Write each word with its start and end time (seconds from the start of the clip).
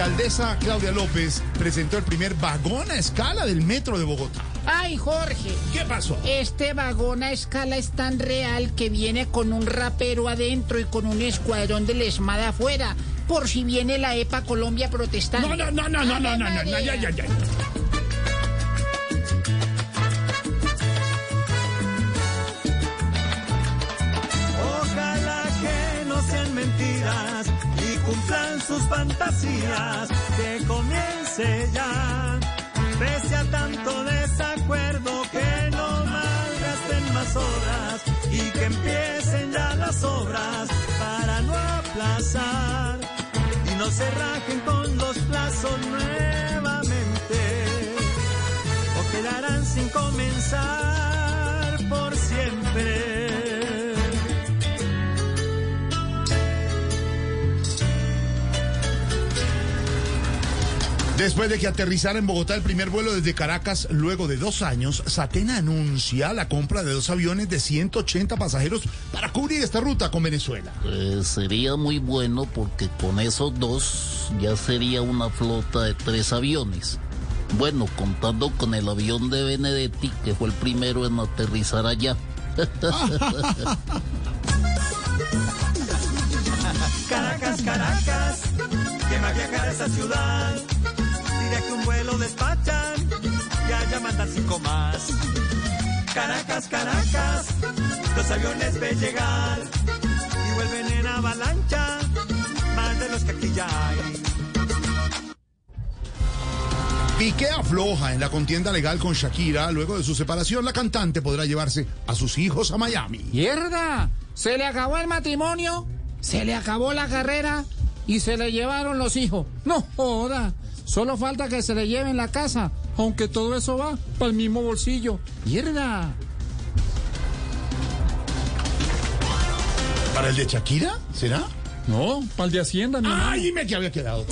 alcaldesa 0.00 0.56
Claudia 0.60 0.92
López 0.92 1.42
presentó 1.58 1.98
el 1.98 2.04
primer 2.04 2.32
vagón 2.34 2.90
a 2.90 2.96
escala 2.96 3.44
del 3.44 3.60
metro 3.60 3.98
de 3.98 4.04
Bogotá. 4.04 4.40
Ay, 4.64 4.96
Jorge. 4.96 5.50
¿Qué 5.74 5.80
pasó? 5.80 6.16
Este 6.24 6.72
vagón 6.72 7.22
a 7.22 7.32
escala 7.32 7.76
es 7.76 7.90
tan 7.90 8.18
real 8.18 8.74
que 8.74 8.88
viene 8.88 9.26
con 9.26 9.52
un 9.52 9.66
rapero 9.66 10.28
adentro 10.28 10.78
y 10.80 10.84
con 10.84 11.04
un 11.04 11.20
escuadrón 11.20 11.84
de 11.84 11.92
la 11.92 12.04
esmada 12.04 12.48
afuera, 12.48 12.96
por 13.28 13.46
si 13.46 13.62
viene 13.62 13.98
la 13.98 14.16
EPA 14.16 14.40
Colombia 14.42 14.88
protestando. 14.88 15.48
No, 15.48 15.56
no, 15.56 15.70
no, 15.70 15.88
no, 15.90 16.02
no, 16.02 16.18
no, 16.18 16.34
no, 16.34 16.48
no, 16.48 16.64
no, 16.64 16.80
ya, 16.80 16.94
ya, 16.94 17.10
ya. 17.10 17.24
Ojalá 17.24 17.69
sus 28.70 28.82
fantasías. 28.88 30.08
Que 30.36 30.64
comience 30.66 31.68
ya. 31.72 32.38
Pese 33.00 33.34
a 33.42 33.44
tanto 33.58 34.04
desacuerdo, 34.04 35.12
que 35.34 35.70
no 35.76 35.88
malgasten 36.16 37.04
más 37.16 37.30
horas 37.36 37.96
y 38.38 38.42
que 38.56 38.64
empiecen 38.64 39.52
ya 39.52 39.74
las 39.74 40.04
obras 40.04 40.68
para 41.02 41.40
no 41.48 41.54
aplazar 41.80 42.98
y 43.70 43.74
no 43.80 43.86
se 43.98 44.06
rajen 44.22 44.60
con 44.60 44.86
los 44.98 45.16
plazos 45.30 45.76
nuevamente 45.94 47.40
o 48.98 49.00
quedarán 49.12 49.64
sin 49.64 49.88
comenzar 49.88 50.89
Después 61.20 61.50
de 61.50 61.58
que 61.58 61.66
aterrizara 61.66 62.18
en 62.18 62.26
Bogotá 62.26 62.54
el 62.54 62.62
primer 62.62 62.88
vuelo 62.88 63.14
desde 63.14 63.34
Caracas, 63.34 63.88
luego 63.90 64.26
de 64.26 64.38
dos 64.38 64.62
años, 64.62 65.02
Satena 65.04 65.58
anuncia 65.58 66.32
la 66.32 66.48
compra 66.48 66.82
de 66.82 66.94
dos 66.94 67.10
aviones 67.10 67.50
de 67.50 67.60
180 67.60 68.38
pasajeros 68.38 68.84
para 69.12 69.30
cubrir 69.30 69.62
esta 69.62 69.80
ruta 69.80 70.10
con 70.10 70.22
Venezuela. 70.22 70.72
Eh, 70.86 71.20
sería 71.22 71.76
muy 71.76 71.98
bueno 71.98 72.46
porque 72.46 72.88
con 72.98 73.20
esos 73.20 73.58
dos 73.60 74.32
ya 74.40 74.56
sería 74.56 75.02
una 75.02 75.28
flota 75.28 75.82
de 75.82 75.92
tres 75.92 76.32
aviones. 76.32 76.98
Bueno, 77.58 77.86
contando 77.96 78.50
con 78.52 78.74
el 78.74 78.88
avión 78.88 79.28
de 79.28 79.42
Benedetti, 79.42 80.10
que 80.24 80.34
fue 80.34 80.48
el 80.48 80.54
primero 80.54 81.04
en 81.04 81.20
aterrizar 81.20 81.84
allá. 81.84 82.16
Caracas, 87.10 87.60
Caracas, 87.62 88.29
viajar 89.32 89.68
a 89.68 89.72
esa 89.72 89.88
ciudad. 89.88 90.54
Diré 91.40 91.62
que 91.66 91.72
un 91.72 91.84
vuelo 91.84 92.18
despachan 92.18 93.08
y 93.68 93.72
allá 93.72 94.00
mandan 94.00 94.28
cinco 94.28 94.58
más. 94.60 95.08
Caracas, 96.14 96.66
Caracas, 96.68 97.46
los 98.16 98.30
aviones 98.30 98.80
ven 98.80 98.98
llegar 98.98 99.58
y 100.48 100.54
vuelven 100.54 100.92
en 100.92 101.06
avalancha, 101.06 101.98
más 102.74 102.98
de 102.98 103.08
los 103.10 103.24
que 103.24 103.30
aquí 103.30 103.52
ya 103.54 103.88
hay. 103.88 103.98
Piqué 107.18 107.50
afloja 107.50 108.14
en 108.14 108.20
la 108.20 108.30
contienda 108.30 108.72
legal 108.72 108.98
con 108.98 109.12
Shakira. 109.12 109.70
Luego 109.70 109.98
de 109.98 110.02
su 110.02 110.14
separación, 110.14 110.64
la 110.64 110.72
cantante 110.72 111.20
podrá 111.20 111.44
llevarse 111.44 111.86
a 112.06 112.14
sus 112.14 112.38
hijos 112.38 112.72
a 112.72 112.78
Miami. 112.78 113.18
¡Mierda! 113.32 114.10
Se 114.32 114.56
le 114.56 114.64
acabó 114.64 114.96
el 114.96 115.06
matrimonio, 115.06 115.86
se 116.20 116.46
le 116.46 116.54
acabó 116.54 116.94
la 116.94 117.08
carrera 117.08 117.64
y 118.10 118.18
se 118.18 118.36
le 118.36 118.50
llevaron 118.50 118.98
los 118.98 119.14
hijos. 119.14 119.46
No 119.64 119.86
joda. 119.94 120.52
Solo 120.84 121.16
falta 121.16 121.48
que 121.48 121.62
se 121.62 121.76
le 121.76 121.86
lleven 121.86 122.16
la 122.16 122.26
casa, 122.26 122.72
aunque 122.96 123.28
todo 123.28 123.56
eso 123.56 123.78
va 123.78 123.96
para 124.18 124.30
el 124.30 124.36
mismo 124.36 124.62
bolsillo. 124.62 125.20
¡Mierda! 125.44 126.12
¿Para 130.12 130.30
el 130.30 130.34
de 130.36 130.44
Shakira? 130.44 130.98
¿Será? 131.14 131.44
No, 131.86 132.24
para 132.36 132.48
el 132.48 132.52
de 132.52 132.60
Hacienda, 132.60 133.00
mi. 133.00 133.08
¡Ay, 133.08 133.44
dime 133.44 133.64
que 133.64 133.76
había 133.76 133.92
quedado! 133.92 134.26